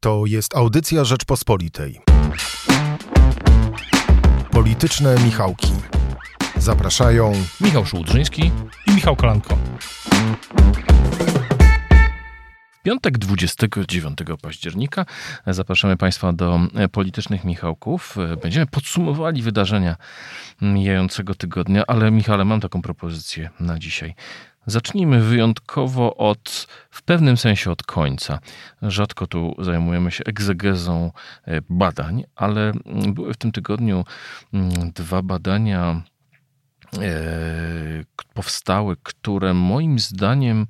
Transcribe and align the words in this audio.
To 0.00 0.26
jest 0.26 0.56
audycja 0.56 1.04
Rzeczpospolitej. 1.04 2.00
Polityczne 4.50 5.14
Michałki. 5.24 5.72
Zapraszają 6.56 7.32
Michał 7.60 7.86
Szułdrzyński 7.86 8.52
i 8.86 8.90
Michał 8.94 9.16
Kolanko. 9.16 9.58
Piątek 12.82 13.18
29 13.18 14.18
października 14.42 15.04
zapraszamy 15.46 15.96
Państwa 15.96 16.32
do 16.32 16.60
Politycznych 16.92 17.44
Michałków. 17.44 18.16
Będziemy 18.42 18.66
podsumowali 18.66 19.42
wydarzenia 19.42 19.96
mijającego 20.62 21.34
tygodnia, 21.34 21.82
ale 21.86 22.10
Michale, 22.10 22.44
mam 22.44 22.60
taką 22.60 22.82
propozycję 22.82 23.50
na 23.60 23.78
dzisiaj. 23.78 24.14
Zacznijmy 24.68 25.20
wyjątkowo 25.20 26.16
od, 26.16 26.66
w 26.90 27.02
pewnym 27.02 27.36
sensie 27.36 27.70
od 27.70 27.82
końca. 27.82 28.38
Rzadko 28.82 29.26
tu 29.26 29.54
zajmujemy 29.58 30.10
się 30.10 30.24
egzegezą 30.24 31.12
e, 31.44 31.60
badań, 31.70 32.24
ale 32.36 32.72
były 33.08 33.34
w 33.34 33.36
tym 33.36 33.52
tygodniu 33.52 34.04
mm, 34.52 34.70
dwa 34.94 35.22
badania 35.22 36.02
e, 36.98 37.00
powstały, 38.34 38.96
które 39.02 39.54
moim 39.54 39.98
zdaniem 39.98 40.66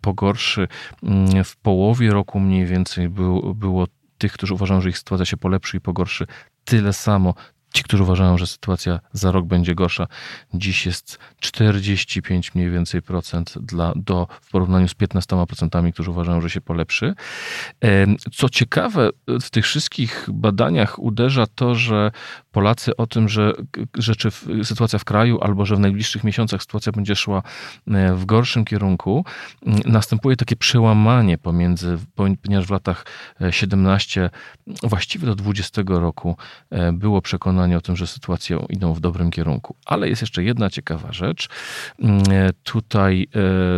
pogorszy. 0.00 0.68
Mm, 1.02 1.44
w 1.44 1.56
połowie 1.56 2.10
roku 2.10 2.40
mniej 2.40 2.66
więcej 2.66 3.08
było, 3.08 3.54
było 3.54 3.86
tych, 4.18 4.32
którzy 4.32 4.54
uważają, 4.54 4.80
że 4.80 4.88
ich 4.88 4.98
sytuacja 4.98 5.26
się 5.26 5.36
polepszy 5.36 5.76
i 5.76 5.80
pogorszy, 5.80 6.26
tyle 6.64 6.92
samo 6.92 7.34
Ci, 7.76 7.82
którzy 7.82 8.02
uważają, 8.02 8.38
że 8.38 8.46
sytuacja 8.46 9.00
za 9.12 9.32
rok 9.32 9.46
będzie 9.46 9.74
gorsza, 9.74 10.06
dziś 10.54 10.86
jest 10.86 11.18
45 11.40 12.54
mniej 12.54 12.70
więcej 12.70 13.02
procent 13.02 13.54
dla, 13.58 13.92
do, 13.96 14.26
w 14.40 14.50
porównaniu 14.50 14.88
z 14.88 14.94
15 14.94 15.46
procentami, 15.46 15.92
którzy 15.92 16.10
uważają, 16.10 16.40
że 16.40 16.50
się 16.50 16.60
polepszy. 16.60 17.14
Co 18.32 18.48
ciekawe, 18.48 19.10
w 19.40 19.50
tych 19.50 19.64
wszystkich 19.64 20.26
badaniach 20.32 20.98
uderza 20.98 21.46
to, 21.46 21.74
że 21.74 22.10
Polacy 22.56 22.96
o 22.96 23.06
tym, 23.06 23.28
że 23.28 23.52
rzeczy, 23.98 24.28
sytuacja 24.62 24.98
w 24.98 25.04
kraju 25.04 25.38
albo 25.40 25.66
że 25.66 25.76
w 25.76 25.80
najbliższych 25.80 26.24
miesiącach 26.24 26.62
sytuacja 26.62 26.92
będzie 26.92 27.16
szła 27.16 27.42
e, 27.88 28.14
w 28.14 28.24
gorszym 28.24 28.64
kierunku, 28.64 29.24
następuje 29.84 30.36
takie 30.36 30.56
przełamanie 30.56 31.38
pomiędzy, 31.38 31.98
ponieważ 32.14 32.66
w 32.66 32.70
latach 32.70 33.06
17, 33.50 34.24
e, 34.24 34.30
właściwie 34.82 35.26
do 35.26 35.34
20 35.34 35.82
roku 35.86 36.36
e, 36.70 36.92
było 36.92 37.22
przekonanie 37.22 37.76
o 37.76 37.80
tym, 37.80 37.96
że 37.96 38.06
sytuacje 38.06 38.58
idą 38.68 38.94
w 38.94 39.00
dobrym 39.00 39.30
kierunku. 39.30 39.76
Ale 39.86 40.08
jest 40.08 40.22
jeszcze 40.22 40.44
jedna 40.44 40.70
ciekawa 40.70 41.12
rzecz. 41.12 41.48
Tutaj 42.62 43.28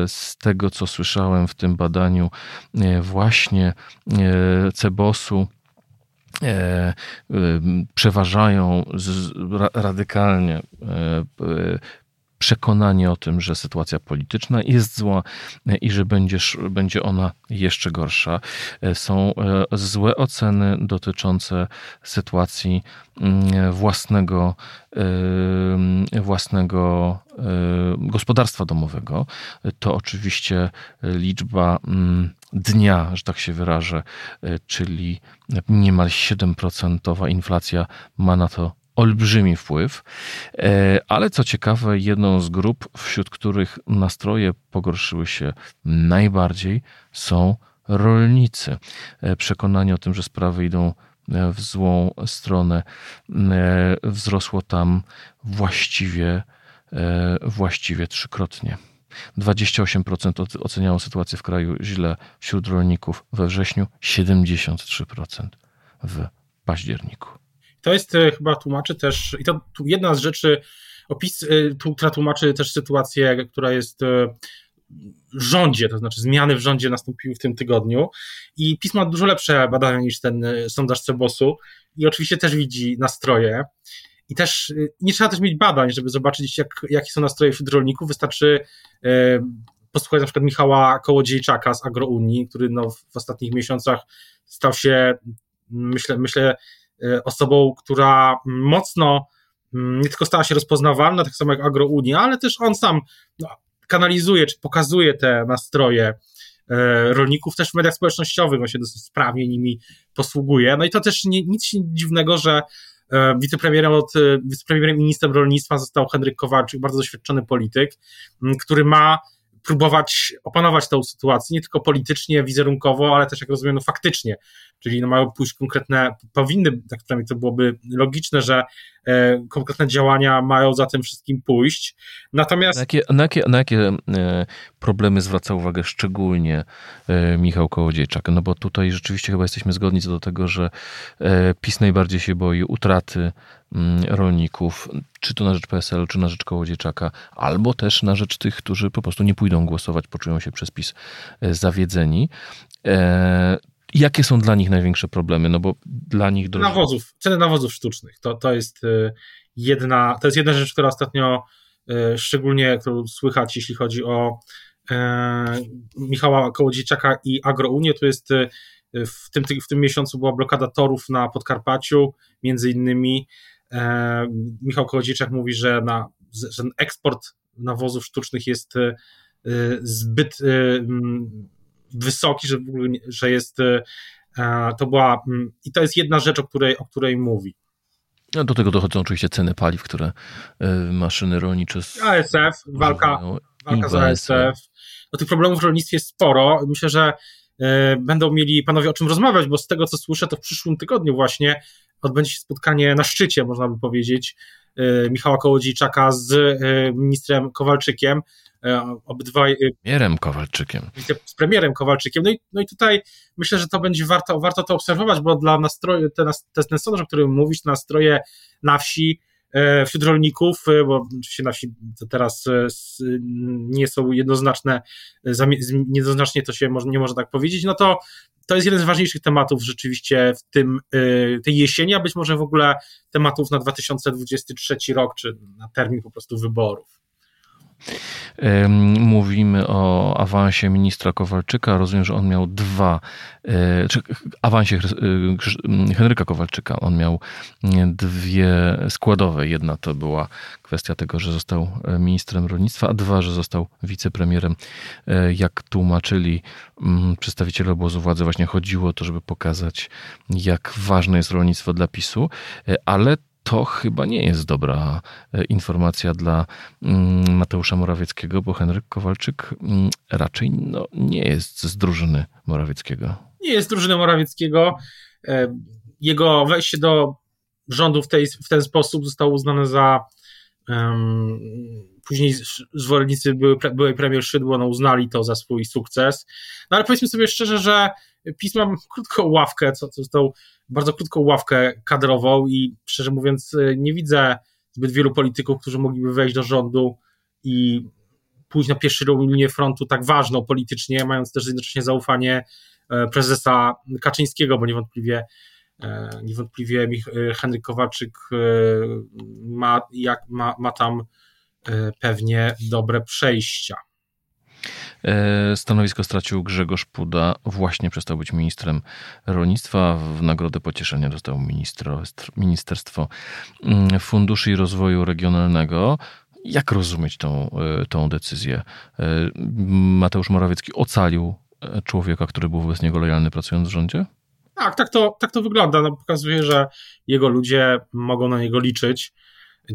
z 0.07 0.37
tego, 0.37 0.71
co 0.71 0.87
słyszałem 0.87 1.49
w 1.49 1.55
tym 1.55 1.77
badaniu 1.77 2.31
właśnie 3.01 3.73
Cebosu, 4.75 5.47
przeważają 7.94 8.85
radykalnie 9.75 10.62
e, 10.82 11.25
przekonanie 12.38 13.11
o 13.11 13.17
tym, 13.17 13.40
że 13.40 13.55
sytuacja 13.55 14.00
polityczna 14.00 14.62
jest 14.62 14.99
zła 14.99 15.23
i 15.81 15.90
że 15.90 16.05
będzie, 16.05 16.38
będzie 16.70 17.02
ona 17.02 17.32
jeszcze 17.50 17.90
gorsza. 17.90 18.40
Są 18.94 19.35
złe 19.73 20.17
oceny 20.17 20.76
dotyczące 20.81 21.67
sytuacji 22.02 22.82
mm, 23.20 23.73
własnego, 23.73 24.55
własnego 26.23 27.19
gospodarstwa 27.99 28.64
domowego. 28.64 29.26
To 29.79 29.94
oczywiście 29.94 30.70
liczba 31.02 31.79
mm, 31.87 32.31
dnia, 32.53 33.11
że 33.15 33.23
tak 33.23 33.39
się 33.39 33.53
wyrażę, 33.53 34.03
e, 34.43 34.59
czyli 34.67 35.21
niemal 35.69 36.09
7% 36.09 37.29
inflacja 37.29 37.87
ma 38.19 38.37
na 38.37 38.49
to 38.49 38.73
olbrzymi 38.97 39.56
wpływ. 39.56 40.03
E, 40.59 41.00
ale 41.09 41.31
co 41.31 41.45
ciekawe, 41.45 41.99
jedną 41.99 42.41
z 42.41 42.49
grup, 42.49 42.89
wśród 42.97 43.31
których 43.31 43.79
nastroje 43.87 44.53
pogorszyły 44.71 45.27
się 45.27 45.53
najbardziej, 45.85 46.83
są 47.12 47.56
rolnicy. 47.89 48.77
E, 49.21 49.37
przekonanie 49.37 49.95
o 49.95 49.99
tym, 49.99 50.15
że 50.15 50.23
sprawy 50.23 50.65
idą 50.65 50.95
w 51.53 51.61
złą 51.61 52.15
stronę, 52.27 52.83
wzrosło 54.03 54.62
tam 54.62 55.03
właściwie, 55.45 56.43
właściwie 57.43 58.06
trzykrotnie. 58.06 58.79
28% 59.39 60.63
oceniało 60.63 60.99
sytuację 60.99 61.39
w 61.39 61.43
kraju 61.43 61.77
źle 61.81 62.17
wśród 62.41 62.69
rolników 62.69 63.25
we 63.33 63.47
wrześniu, 63.47 63.87
73% 64.03 65.49
w 66.05 66.27
październiku. 66.65 67.29
To 67.81 67.93
jest 67.93 68.15
e, 68.15 68.31
chyba 68.31 68.57
tłumaczy 68.57 68.95
też, 68.95 69.37
i 69.41 69.45
to 69.45 69.61
jedna 69.85 70.15
z 70.15 70.19
rzeczy, 70.19 70.63
opis, 71.09 71.43
e, 71.43 71.47
która 71.97 72.11
tłumaczy 72.11 72.55
też 72.55 72.73
sytuację, 72.73 73.47
która 73.51 73.73
jest 73.73 74.03
e, 74.03 74.35
w 75.35 75.43
rządzie, 75.43 75.89
to 75.89 75.99
znaczy 75.99 76.21
zmiany 76.21 76.57
w 76.57 76.61
rządzie 76.61 76.91
nastąpiły 76.91 77.35
w 77.35 77.39
tym 77.39 77.55
tygodniu 77.55 78.09
i 78.57 78.79
PiS 78.79 78.95
ma 78.95 79.07
dużo 79.07 79.27
lepsze 79.27 79.69
badania 79.69 79.99
niż 79.99 80.21
ten 80.21 80.45
sondaż 80.69 81.01
Cebosu 81.01 81.57
i 81.97 82.07
oczywiście 82.07 82.37
też 82.37 82.57
widzi 82.57 82.97
nastroje. 82.99 83.65
I 84.29 84.35
też 84.35 84.71
y, 84.71 84.93
nie 85.01 85.13
trzeba 85.13 85.31
też 85.31 85.41
mieć 85.41 85.57
badań, 85.57 85.91
żeby 85.91 86.09
zobaczyć, 86.09 86.59
jak, 86.59 86.69
jakie 86.91 87.11
są 87.11 87.21
nastroje 87.21 87.53
wśród 87.53 87.69
rolników. 87.69 88.09
Wystarczy 88.09 88.61
e, 89.05 89.09
posłuchać 89.93 90.21
na 90.21 90.27
przykład 90.27 90.45
Michała 90.45 90.99
Kołodziejczaka 90.99 91.75
z 91.75 91.87
Agrounii, 91.87 92.49
który 92.49 92.69
no, 92.71 92.91
w 92.91 93.17
ostatnich 93.17 93.55
miesiącach 93.55 94.01
stał 94.45 94.73
się, 94.73 95.15
myślę, 95.71 96.19
myślę 96.19 96.57
e, 97.03 97.25
osobą, 97.25 97.75
która 97.79 98.37
mocno 98.47 99.27
nie 99.73 100.09
tylko 100.09 100.27
stała 100.27 100.45
się 100.45 100.55
rozpoznawalna, 100.55 101.25
tak 101.25 101.35
samo 101.35 101.53
jak 101.53 101.65
Agrounia, 101.65 102.21
ale 102.21 102.39
też 102.39 102.61
on 102.61 102.75
sam 102.75 103.01
no, 103.39 103.49
kanalizuje 103.87 104.47
czy 104.47 104.61
pokazuje 104.61 105.15
te 105.15 105.45
nastroje 105.49 106.15
rolników 107.11 107.57
też 107.57 107.71
w 107.71 107.75
mediach 107.75 107.95
społecznościowych, 107.95 108.61
on 108.61 108.67
się 108.67 108.79
dosyć 108.79 109.03
sprawnie 109.03 109.49
nimi 109.49 109.81
posługuje. 110.15 110.77
No 110.77 110.85
i 110.85 110.91
to 110.91 111.01
też 111.01 111.25
nie, 111.25 111.43
nic 111.43 111.71
dziwnego, 111.75 112.39
że 112.39 112.63
wicepremierem, 113.41 113.93
od, 113.93 114.17
e, 114.17 114.39
wicepremierem 114.45 114.99
ministrem 114.99 115.33
rolnictwa 115.33 115.79
został 115.79 116.09
Henryk 116.09 116.37
Kowalczyk, 116.37 116.81
bardzo 116.81 116.99
doświadczony 116.99 117.47
polityk, 117.47 117.91
który 118.61 118.85
ma 118.85 119.19
próbować 119.69 120.35
opanować 120.45 120.89
tę 120.89 121.03
sytuację, 121.03 121.55
nie 121.55 121.61
tylko 121.61 121.81
politycznie, 121.81 122.45
wizerunkowo, 122.45 123.17
ale 123.17 123.27
też, 123.27 123.41
jak 123.41 123.51
rozumiem, 123.51 123.75
no, 123.75 123.81
faktycznie. 123.81 124.37
Czyli 124.79 125.01
no, 125.01 125.09
mają 125.09 125.31
pójść 125.31 125.53
konkretne, 125.53 126.15
powinny, 126.33 126.83
tak 126.91 126.99
przynajmniej 127.05 127.27
to 127.27 127.35
byłoby 127.35 127.79
logiczne, 127.91 128.43
że 128.43 128.59
e, 128.59 128.65
konkretne 129.49 129.87
działania 129.87 130.43
mają 130.43 130.75
za 130.75 130.87
tym 130.87 131.03
wszystkim 131.03 131.43
pójść. 131.43 131.97
Natomiast. 132.33 132.77
Na 132.77 132.83
jakie, 132.83 133.03
na 133.11 133.23
jakie, 133.23 133.43
na 133.49 133.59
jakie 133.59 133.79
e, 133.79 134.47
problemy 134.79 135.21
zwraca 135.21 135.55
uwagę 135.55 135.85
szczególnie 135.85 136.65
e, 137.09 137.39
Michał 137.39 137.69
Kołodziejczak? 137.69 138.29
No 138.29 138.43
bo 138.43 138.55
tutaj 138.55 138.93
rzeczywiście 138.93 139.33
chyba 139.33 139.45
jesteśmy 139.45 139.73
zgodni 139.73 140.01
co 140.01 140.11
do 140.11 140.21
tego, 140.21 140.49
że 140.49 140.71
e, 141.21 141.55
PiS 141.61 141.81
najbardziej 141.81 142.21
się 142.21 142.35
boi 142.35 142.63
utraty 142.63 143.33
Mm, 143.75 144.05
rolników, 144.05 144.89
czy 145.21 145.35
to 145.35 145.45
na 145.45 145.55
rzecz 145.55 145.67
PSL, 145.67 146.07
czy 146.07 146.19
na 146.19 146.29
rzecz 146.29 146.45
Kołodziejczaka, 146.45 147.11
albo 147.37 147.75
też 147.75 148.03
na 148.03 148.15
rzecz 148.15 148.39
tych, 148.39 148.57
którzy 148.57 148.91
po 148.91 149.03
prostu 149.03 149.23
nie 149.23 149.35
pójdą 149.35 149.67
głosować, 149.67 150.07
poczują 150.07 150.41
się 150.41 150.53
przez 150.53 150.71
PiS 150.71 150.95
e, 151.41 151.55
zawiedzeni. 151.55 152.29
Jakie 153.94 154.25
są 154.25 154.38
dla 154.38 154.55
nich 154.55 154.70
największe 154.70 155.08
problemy? 155.08 155.49
No 155.49 155.61
bo 155.61 155.75
dla 155.87 156.31
nich... 156.31 156.49
Droży... 156.49 156.69
Nawozów, 156.69 157.14
ceny 157.19 157.37
nawozów 157.37 157.75
sztucznych. 157.75 158.19
To, 158.20 158.35
to, 158.35 158.55
jest 158.55 158.85
e, 158.85 159.12
jedna, 159.56 160.19
to 160.20 160.26
jest 160.26 160.37
jedna 160.37 160.52
rzecz, 160.52 160.73
która 160.73 160.88
ostatnio 160.88 161.43
szczególnie 162.17 162.79
którą 162.81 163.06
słychać, 163.06 163.56
jeśli 163.56 163.75
chodzi 163.75 164.05
o 164.05 164.40
Michała 165.96 166.52
Kołodziejczaka 166.52 167.19
i 167.25 167.40
Agrounię, 167.44 167.94
to 167.94 168.06
jest 168.06 168.29
w 168.94 169.31
tym, 169.32 169.44
w 169.44 169.69
tym 169.69 169.81
miesiącu 169.81 170.19
była 170.19 170.32
blokada 170.32 170.70
torów 170.70 171.08
na 171.08 171.29
Podkarpaciu, 171.29 172.14
między 172.43 172.70
innymi 172.70 173.29
Michał 174.62 174.87
Kołodziejczak 174.87 175.31
mówi, 175.31 175.52
że, 175.52 175.81
na, 175.81 176.08
że 176.32 176.62
eksport 176.76 177.29
nawozów 177.58 178.05
sztucznych 178.05 178.46
jest 178.46 178.73
zbyt 179.83 180.37
e, 180.40 180.45
wysoki, 181.95 182.49
że, 182.49 182.59
w 182.59 182.68
ogóle, 182.68 182.88
że 183.09 183.30
jest 183.30 183.57
to 184.78 184.87
była 184.87 185.23
i 185.64 185.73
to 185.73 185.83
jest 185.83 185.97
jedna 185.97 186.21
rzecz, 186.21 186.38
o 186.38 186.45
której, 186.45 186.78
o 186.78 186.85
której 186.85 187.16
mówi. 187.16 187.54
No 188.35 188.45
do 188.45 188.54
tego 188.54 188.71
dochodzą 188.71 189.00
oczywiście 189.00 189.28
ceny 189.28 189.54
paliw, 189.54 189.83
które 189.83 190.12
maszyny 190.92 191.40
rolnicze. 191.40 191.78
ASF, 192.02 192.62
walka, 192.66 193.21
walka 193.64 193.88
z 193.88 193.95
ASF. 193.95 194.59
No, 195.12 195.18
tych 195.18 195.28
problemów 195.28 195.61
w 195.61 195.62
rolnictwie 195.62 195.97
jest 195.97 196.07
sporo. 196.07 196.61
Myślę, 196.68 196.88
że 196.88 197.12
będą 198.00 198.33
mieli 198.33 198.62
panowie 198.62 198.90
o 198.90 198.92
czym 198.92 199.09
rozmawiać, 199.09 199.47
bo 199.47 199.59
z 199.59 199.66
tego 199.66 199.87
co 199.87 199.99
słyszę, 199.99 200.26
to 200.26 200.37
w 200.37 200.40
przyszłym 200.40 200.76
tygodniu 200.76 201.14
właśnie 201.14 201.62
odbędzie 202.02 202.30
się 202.30 202.40
spotkanie 202.40 202.95
na 202.95 203.04
szczycie, 203.04 203.45
można 203.45 203.68
by 203.68 203.78
powiedzieć, 203.78 204.37
e, 204.37 204.68
Michała 205.11 205.38
Kołodziejczaka 205.38 206.12
z 206.12 206.32
e, 206.32 206.56
ministrem 206.92 207.50
Kowalczykiem. 207.52 208.23
E, 208.64 208.97
obydwaj. 209.04 209.56
Premierem 209.82 210.18
Kowalczykiem. 210.18 210.90
Z 211.25 211.35
premierem 211.35 211.75
Kowalczykiem. 211.75 212.23
No 212.23 212.30
i, 212.30 212.40
no 212.52 212.61
i 212.61 212.66
tutaj 212.66 213.02
myślę, 213.37 213.58
że 213.58 213.68
to 213.68 213.80
będzie 213.80 214.06
warto, 214.06 214.40
warto 214.40 214.62
to 214.62 214.75
obserwować, 214.75 215.20
bo 215.20 215.37
dla 215.37 215.58
nastroju, 215.58 216.11
ten, 216.11 216.30
ten 216.68 216.78
sondaż, 216.78 217.02
o 217.02 217.06
którym 217.06 217.32
mówisz, 217.32 217.64
nastroje 217.64 218.20
na 218.62 218.78
wsi, 218.78 219.20
wśród 219.87 220.05
rolników, 220.05 220.64
bo 220.87 221.07
oczywiście 221.19 221.43
nasi 221.43 221.75
to 222.00 222.07
teraz 222.07 222.45
nie 223.69 223.88
są 223.88 224.12
jednoznaczne, 224.12 224.83
jednoznacznie 225.95 226.43
to 226.43 226.52
się 226.52 226.71
nie 226.87 226.99
można 226.99 227.23
tak 227.23 227.31
powiedzieć, 227.31 227.64
no 227.64 227.75
to 227.75 227.99
to 228.47 228.55
jest 228.55 228.64
jeden 228.64 228.81
z 228.81 228.85
ważniejszych 228.85 229.23
tematów 229.23 229.62
rzeczywiście 229.62 230.33
w 230.38 230.43
tym, 230.43 230.78
tej 231.45 231.57
jesieni, 231.57 231.95
a 231.95 232.00
być 232.00 232.17
może 232.17 232.37
w 232.37 232.43
ogóle 232.43 232.75
tematów 233.11 233.50
na 233.50 233.59
2023 233.59 234.76
rok, 234.95 235.14
czy 235.14 235.37
na 235.57 235.69
termin 235.69 236.02
po 236.02 236.11
prostu 236.11 236.38
wyborów. 236.38 237.00
Mówimy 238.99 239.66
o 239.66 240.14
awansie 240.20 240.68
ministra 240.68 241.12
Kowalczyka. 241.12 241.78
Rozumiem, 241.78 242.04
że 242.04 242.14
on 242.14 242.28
miał 242.28 242.47
dwa, 242.47 243.00
e, 243.44 243.88
czy 243.88 244.00
awansie 244.42 244.76
e, 244.76 245.94
Henryka 245.94 246.25
Kowalczyka. 246.25 246.80
On 246.80 246.97
miał 246.97 247.20
dwie 247.87 248.78
składowe. 248.88 249.49
Jedna 249.49 249.76
to 249.76 249.94
była 249.94 250.28
kwestia 250.62 250.94
tego, 250.94 251.18
że 251.18 251.32
został 251.32 251.68
e, 251.85 251.99
ministrem 251.99 252.47
rolnictwa, 252.47 252.88
a 252.88 252.94
dwa, 252.94 253.23
że 253.23 253.32
został 253.32 253.66
wicepremierem. 253.82 254.56
Jak 255.35 255.62
tłumaczyli 255.62 256.42
przedstawiciele 257.20 257.73
obozu 257.73 258.00
władzy, 258.00 258.25
właśnie 258.25 258.47
chodziło 258.47 258.88
o 258.88 258.92
to, 258.92 259.04
żeby 259.04 259.20
pokazać, 259.20 259.90
jak 260.30 260.73
ważne 260.76 261.16
jest 261.16 261.30
rolnictwo 261.30 261.73
dla 261.73 261.88
PiSu, 261.88 262.30
ale 262.87 263.16
to 263.50 263.64
chyba 263.64 264.07
nie 264.07 264.23
jest 264.25 264.45
dobra 264.45 265.02
e, 265.33 265.45
informacja 265.45 266.14
dla 266.14 266.47
mm, 266.83 267.37
Mateusza 267.37 267.76
Morawieckiego, 267.76 268.43
bo 268.43 268.52
Henryk 268.52 268.85
Kowalczyk 268.88 269.55
mm, 269.62 269.90
raczej 270.11 270.50
no, 270.50 270.87
nie 270.93 271.23
jest 271.23 271.62
z 271.62 271.76
drużyny 271.76 272.25
Morawieckiego. 272.47 273.14
Nie 273.40 273.52
jest 273.52 273.69
z 273.69 273.71
drużyny 273.71 273.97
Morawieckiego. 273.97 274.76
E, 275.28 275.59
jego 276.00 276.47
wejście 276.47 276.78
do 276.78 277.14
rządu 277.69 278.02
w, 278.02 278.09
tej, 278.09 278.26
w 278.26 278.49
ten 278.49 278.62
sposób 278.62 279.05
zostało 279.05 279.33
uznane 279.33 279.67
za 279.67 280.00
um, 280.69 281.38
później 282.09 282.35
zwolennicy 282.75 283.35
były, 283.35 283.57
byłej 283.75 283.95
premier 283.95 284.25
Szydło 284.25 284.59
no, 284.59 284.67
uznali 284.67 285.09
to 285.09 285.25
za 285.25 285.35
swój 285.35 285.64
sukces. 285.64 286.26
No 286.71 286.76
ale 286.76 286.85
powiedzmy 286.85 287.09
sobie 287.09 287.28
szczerze, 287.28 287.59
że 287.59 287.90
PiS 288.39 288.55
ma 288.55 288.75
krótką 288.91 289.27
ławkę, 289.27 289.73
co, 289.73 289.89
co 289.89 290.03
tą 290.13 290.33
bardzo 290.69 290.93
krótką 290.93 291.21
ławkę 291.21 291.73
kadrową 291.85 292.47
i 292.47 292.77
szczerze 292.85 293.11
mówiąc 293.11 293.57
nie 293.77 293.95
widzę 293.95 294.37
zbyt 294.73 294.93
wielu 294.93 295.15
polityków, 295.15 295.61
którzy 295.61 295.79
mogliby 295.79 296.13
wejść 296.13 296.35
do 296.35 296.43
rządu 296.43 296.99
i 297.45 297.85
pójść 298.49 298.69
na 298.69 298.75
pierwszą 298.75 299.21
linię 299.21 299.49
frontu 299.49 299.87
tak 299.87 300.05
ważną 300.05 300.45
politycznie, 300.45 301.05
mając 301.05 301.33
też 301.33 301.47
jednocześnie 301.47 301.83
zaufanie 301.83 302.45
e, 302.91 303.07
prezesa 303.07 303.75
Kaczyńskiego, 304.01 304.59
bo 304.59 304.67
niewątpliwie 304.67 305.25
e, 305.83 306.11
niewątpliwie 306.23 306.83
e, 306.83 307.35
Henryk 307.35 307.63
Kowalczyk 307.63 308.19
ma, 309.45 309.81
jak, 309.93 310.21
ma, 310.29 310.55
ma 310.59 310.73
tam 310.73 311.03
pewnie 312.01 312.55
dobre 312.71 313.01
przejścia. 313.01 313.77
E, 315.05 315.57
stanowisko 315.57 316.05
stracił 316.05 316.43
Grzegorz 316.43 316.85
Puda, 316.85 317.35
właśnie 317.45 317.90
przestał 317.90 318.17
być 318.17 318.33
ministrem 318.33 318.83
rolnictwa. 319.26 319.97
W 319.97 320.23
nagrodę 320.23 320.61
pocieszenia 320.61 321.09
dostał 321.09 321.40
Ministerstwo 322.37 323.09
mm, 323.62 324.00
Funduszy 324.00 324.50
i 324.50 324.57
Rozwoju 324.57 325.05
Regionalnego. 325.05 325.99
Jak 326.45 326.73
rozumieć 326.73 327.17
tą, 327.17 327.50
e, 327.50 327.87
tą 327.87 328.09
decyzję? 328.09 328.62
E, 328.99 329.05
Mateusz 329.71 330.31
Morawiecki 330.31 330.73
ocalił 330.75 331.35
człowieka, 331.85 332.26
który 332.26 332.49
był 332.49 332.61
wobec 332.61 332.83
niego 332.83 332.99
lojalny 332.99 333.31
pracując 333.31 333.69
w 333.69 333.71
rządzie? 333.71 334.07
Tak, 334.55 334.75
tak 334.75 334.88
to, 334.88 335.17
tak 335.21 335.33
to 335.33 335.43
wygląda. 335.43 335.83
No, 335.83 335.97
pokazuje, 335.97 336.43
że 336.43 336.67
jego 337.07 337.28
ludzie 337.28 337.78
mogą 337.93 338.28
na 338.28 338.40
niego 338.40 338.61
liczyć 338.61 339.12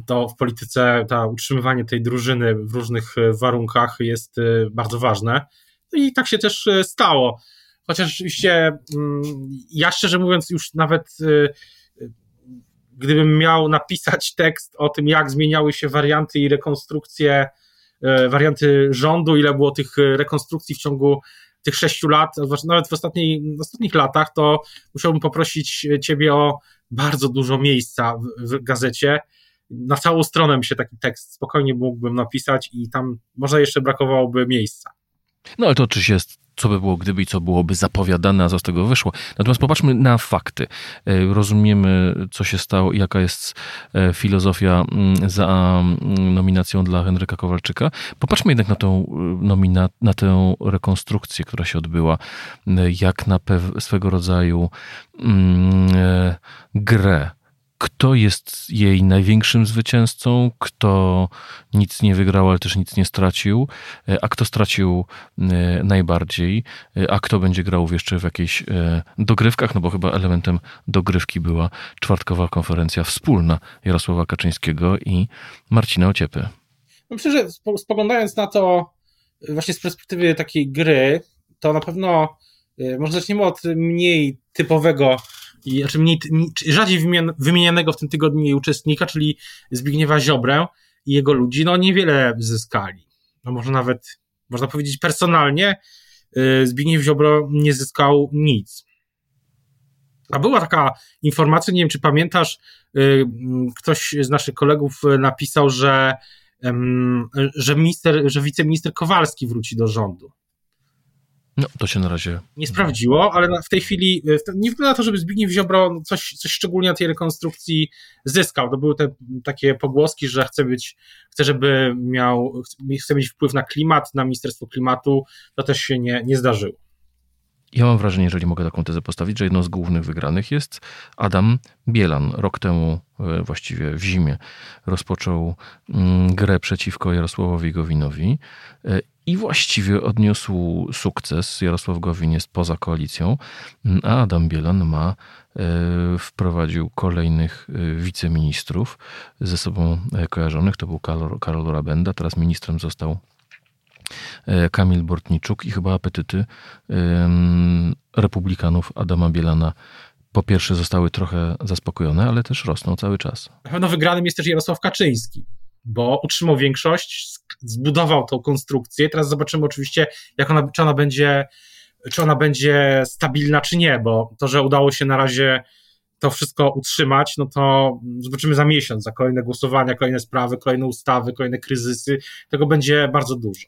to 0.06 0.30
w 0.30 0.36
polityce 0.36 1.06
ta 1.10 1.26
utrzymywanie 1.26 1.86
tej 1.86 2.02
drużyny 2.02 2.56
w 2.56 2.74
różnych 2.74 3.18
e, 3.18 3.34
warunkach 3.34 3.98
jest 4.00 4.38
e, 4.38 4.42
bardzo 4.72 5.00
ważne. 5.00 5.46
No 5.94 6.00
I 6.00 6.14
tak 6.14 6.28
się 6.28 6.38
też 6.38 6.68
e, 6.68 6.84
stało. 6.84 7.42
Chociaż 7.88 8.10
rzeczywiście, 8.10 8.78
mm, 8.96 9.22
ja 9.72 9.92
szczerze 9.92 10.20
mówiąc, 10.20 10.50
już 10.50 10.74
nawet 10.74 11.18
gdybym 12.98 13.38
miał 13.38 13.70
napisać 13.70 14.36
tekst 14.36 14.76
o 14.78 14.90
tym, 14.90 15.08
jak 15.08 15.32
zmieniały 15.32 15.74
się 15.74 15.90
warianty 15.90 16.40
i 16.40 16.50
rekonstrukcje, 16.50 17.48
warianty 18.30 18.88
rządu, 18.92 19.38
ile 19.38 19.54
było 19.54 19.72
tych 19.72 19.98
rekonstrukcji 19.98 20.76
w 20.76 20.78
ciągu 20.78 21.22
tych 21.62 21.76
sześciu 21.76 22.08
lat, 22.08 22.36
nawet 22.68 22.88
w, 22.88 22.94
ostatniej, 22.94 23.58
ostatnich 23.60 23.96
latach, 23.96 24.34
to 24.36 24.62
musiałbym 24.94 25.22
poprosić 25.22 25.88
Ciebie 26.02 26.34
o 26.34 26.60
bardzo 26.92 27.30
dużo 27.30 27.58
miejsca 27.58 28.16
w, 28.18 28.52
w 28.52 28.64
gazecie 28.64 29.20
na 29.88 29.96
całą 29.96 30.24
stronę 30.24 30.58
mi 30.58 30.66
się 30.66 30.76
taki 30.76 30.98
tekst 30.98 31.34
spokojnie 31.34 31.74
mógłbym 31.74 32.16
napisać 32.16 32.70
i 32.74 32.90
tam 32.90 33.18
może 33.38 33.60
jeszcze 33.60 33.82
brakowałoby 33.82 34.48
miejsca. 34.48 34.90
No 35.58 35.66
ale 35.66 35.76
to 35.76 35.84
oczywiście 35.84 36.14
jest 36.14 36.44
co 36.56 36.70
by 36.70 36.80
było 36.80 36.98
gdyby 36.98 37.22
i 37.22 37.26
co 37.26 37.42
byłoby 37.42 37.76
zapowiadane, 37.76 38.44
a 38.44 38.50
co 38.50 38.60
z 38.60 38.62
tego 38.62 38.86
wyszło. 38.86 39.12
Natomiast 39.38 39.62
popatrzmy 39.62 39.94
na 39.94 40.18
fakty. 40.18 40.68
E, 41.06 41.34
rozumiemy, 41.34 42.16
co 42.32 42.44
się 42.44 42.58
stało 42.58 42.92
i 42.92 43.00
jaka 43.00 43.20
jest 43.20 43.56
e, 43.94 44.14
filozofia 44.14 44.86
mm, 44.92 45.30
za 45.30 45.80
mm, 45.82 46.34
nominacją 46.34 46.84
dla 46.84 47.04
Henryka 47.04 47.36
Kowalczyka. 47.36 47.92
Popatrzmy 48.20 48.52
jednak 48.52 48.68
na 48.68 48.76
tą, 48.76 49.06
e, 49.06 49.46
nomina, 49.46 49.90
na 50.02 50.14
tę 50.14 50.56
rekonstrukcję, 50.66 51.46
która 51.46 51.66
się 51.66 51.78
odbyła, 51.78 52.18
jak 53.02 53.28
na 53.28 53.40
swego 53.80 54.10
rodzaju 54.10 54.70
mm, 55.20 55.88
grę 56.76 57.30
kto 57.84 58.16
jest 58.16 58.70
jej 58.70 59.04
największym 59.04 59.66
zwycięzcą, 59.66 60.52
kto 60.60 61.30
nic 61.74 62.02
nie 62.02 62.16
wygrał, 62.16 62.50
ale 62.50 62.60
też 62.60 62.76
nic 62.76 62.98
nie 62.98 63.06
stracił, 63.06 63.68
e, 64.10 64.24
a 64.24 64.28
kto 64.28 64.46
stracił 64.46 65.06
e, 65.38 65.44
najbardziej, 65.84 66.64
e, 66.98 67.12
a 67.12 67.20
kto 67.20 67.40
będzie 67.40 67.64
grał 67.64 67.88
jeszcze 67.92 68.20
w 68.20 68.24
jakichś 68.24 68.64
dogrywkach, 69.18 69.76
no 69.76 69.82
bo 69.82 69.90
chyba 69.90 70.12
elementem 70.12 70.60
dogrywki 70.88 71.40
była 71.40 71.70
czwartkowa 72.02 72.48
konferencja 72.48 73.04
wspólna 73.04 73.60
Jarosława 73.86 74.26
Kaczyńskiego 74.26 74.98
i 74.98 75.28
Marcina 75.70 76.08
Ociepy. 76.08 76.40
No 77.10 77.16
myślę, 77.16 77.32
że 77.32 77.48
spoglądając 77.78 78.36
na 78.36 78.48
to 78.48 78.94
właśnie 79.50 79.74
z 79.74 79.80
perspektywy 79.80 80.36
takiej 80.36 80.72
gry, 80.72 81.22
to 81.60 81.74
na 81.74 81.80
pewno 81.80 82.38
może 83.00 83.14
zaczniemy 83.14 83.44
od 83.44 83.64
mniej 83.64 84.38
typowego 84.54 85.18
i 85.66 85.80
znaczy 85.80 86.00
mniej, 86.00 86.20
rzadziej 86.68 87.00
wymienianego 87.40 87.94
w 87.94 87.98
tym 87.98 88.10
tygodniu 88.10 88.58
uczestnika, 88.58 89.06
czyli 89.06 89.38
Zbigniewa 89.72 90.20
Ziobrę 90.20 90.68
i 91.06 91.14
jego 91.14 91.34
ludzi, 91.34 91.66
no 91.66 91.78
niewiele 91.78 92.34
zyskali. 92.38 93.08
No 93.44 93.52
może 93.52 93.72
nawet, 93.72 94.20
można 94.50 94.68
powiedzieć 94.68 94.98
personalnie, 94.98 95.76
y, 96.38 96.68
Zbigniew 96.68 97.04
Ziobro 97.04 97.50
nie 97.52 97.74
zyskał 97.74 98.30
nic. 98.34 98.86
A 100.32 100.40
była 100.40 100.60
taka 100.60 100.92
informacja, 101.22 101.74
nie 101.74 101.82
wiem 101.82 101.90
czy 101.90 102.00
pamiętasz, 102.00 102.60
y, 102.98 103.26
ktoś 103.78 104.16
z 104.20 104.30
naszych 104.30 104.54
kolegów 104.54 105.02
napisał, 105.20 105.70
że, 105.70 106.14
że, 107.56 107.76
minister, 107.76 108.22
że 108.26 108.42
wiceminister 108.42 108.94
Kowalski 108.94 109.48
wróci 109.48 109.76
do 109.76 109.88
rządu. 109.88 110.32
No, 111.58 111.68
to 111.80 111.88
się 111.88 112.00
na 112.00 112.10
razie. 112.10 112.40
Nie 112.58 112.68
sprawdziło, 112.68 113.34
ale 113.34 113.48
w 113.66 113.70
tej 113.70 113.82
chwili 113.82 114.24
nie 114.56 114.70
wygląda 114.70 114.92
na 114.92 114.98
to, 114.98 115.04
żeby 115.04 115.18
Zbigniew 115.18 115.52
Ziobro 115.52 116.02
coś, 116.06 116.34
coś 116.38 116.52
szczególnie 116.52 116.90
na 116.90 116.96
tej 116.96 117.08
rekonstrukcji 117.08 117.90
zyskał. 118.26 118.70
To 118.70 118.78
były 118.78 118.96
te 118.96 119.16
takie 119.44 119.76
pogłoski, 119.76 120.28
że 120.28 120.46
chce 120.46 120.66
być, 120.66 120.98
chce, 121.32 121.44
żeby 121.44 121.96
miał, 121.98 122.62
chce 123.02 123.16
mieć 123.16 123.30
wpływ 123.30 123.54
na 123.54 123.64
klimat, 123.64 124.14
na 124.14 124.24
Ministerstwo 124.24 124.68
Klimatu. 124.68 125.24
To 125.56 125.64
też 125.64 125.82
się 125.82 126.00
nie, 126.00 126.24
nie 126.26 126.38
zdarzyło. 126.38 126.84
Ja 127.74 127.86
mam 127.86 127.98
wrażenie, 127.98 128.24
jeżeli 128.24 128.46
mogę 128.46 128.64
taką 128.64 128.84
tezę 128.84 129.02
postawić, 129.02 129.40
że 129.40 129.46
jedną 129.46 129.64
z 129.64 129.68
głównych 129.68 130.06
wygranych 130.06 130.52
jest 130.52 130.82
Adam 131.18 131.60
Bielan. 131.90 132.32
Rok 132.32 132.60
temu, 132.60 132.92
e, 132.94 133.13
właściwie 133.44 133.92
w 133.92 134.04
zimie, 134.04 134.38
rozpoczął 134.86 135.56
mm, 135.90 136.36
grę 136.36 136.60
przeciwko 136.60 137.14
Jarosławowi 137.14 137.72
Gowinowi 137.72 138.40
e, 138.86 139.00
i 139.26 139.38
właściwie 139.38 140.02
odniósł 140.02 140.88
sukces. 140.94 141.62
Jarosław 141.62 142.00
Gowin 142.00 142.32
jest 142.32 142.48
poza 142.48 142.78
koalicją, 142.78 143.38
a 144.04 144.22
Adam 144.22 144.50
Bielan 144.50 144.86
ma 144.86 145.16
e, 145.56 145.64
wprowadził 146.20 146.90
kolejnych 146.90 147.68
e, 147.70 147.96
wiceministrów 147.96 148.98
ze 149.42 149.58
sobą 149.58 149.98
e, 150.14 150.28
kojarzonych. 150.28 150.78
To 150.78 150.88
był 150.88 151.00
Karol, 151.00 151.40
Karol 151.40 151.66
Rabenda, 151.66 152.14
teraz 152.14 152.38
ministrem 152.38 152.80
został 152.80 153.18
Kamil 154.72 155.04
Bortniczuk 155.04 155.66
i 155.66 155.72
chyba 155.72 155.94
apetyty 155.94 156.46
republikanów 158.18 158.92
Adama 158.96 159.30
Bielana 159.30 159.74
po 160.34 160.44
pierwsze 160.44 160.76
zostały 160.76 161.10
trochę 161.10 161.56
zaspokojone, 161.64 162.24
ale 162.28 162.44
też 162.44 162.66
rosną 162.66 162.96
cały 162.96 163.18
czas. 163.18 163.50
Na 163.64 163.72
pewno 163.72 163.90
wygranym 163.90 164.26
jest 164.26 164.38
też 164.38 164.48
Jarosław 164.48 164.80
Kaczyński 164.80 165.46
bo 165.86 166.22
utrzymał 166.24 166.58
większość, 166.58 167.40
zbudował 167.62 168.26
tą 168.26 168.40
konstrukcję. 168.40 169.10
Teraz 169.10 169.30
zobaczymy 169.30 169.66
oczywiście, 169.66 170.08
jak 170.38 170.52
ona, 170.52 170.68
czy 170.76 170.82
ona 170.82 170.94
będzie, 170.94 171.48
czy 172.12 172.22
ona 172.22 172.36
będzie 172.36 173.04
stabilna, 173.06 173.62
czy 173.62 173.78
nie, 173.78 174.00
bo 174.00 174.36
to, 174.40 174.48
że 174.48 174.62
udało 174.62 174.92
się 174.92 175.06
na 175.06 175.18
razie 175.18 175.64
to 176.20 176.30
wszystko 176.30 176.70
utrzymać, 176.70 177.34
no 177.38 177.46
to 177.46 177.94
zobaczymy 178.20 178.56
za 178.56 178.66
miesiąc, 178.66 179.04
za 179.04 179.12
kolejne 179.12 179.44
głosowania, 179.44 179.96
kolejne 179.96 180.20
sprawy, 180.20 180.58
kolejne 180.58 180.86
ustawy, 180.86 181.34
kolejne 181.34 181.60
kryzysy. 181.60 182.18
Tego 182.50 182.66
będzie 182.66 183.08
bardzo 183.08 183.36
dużo. 183.36 183.68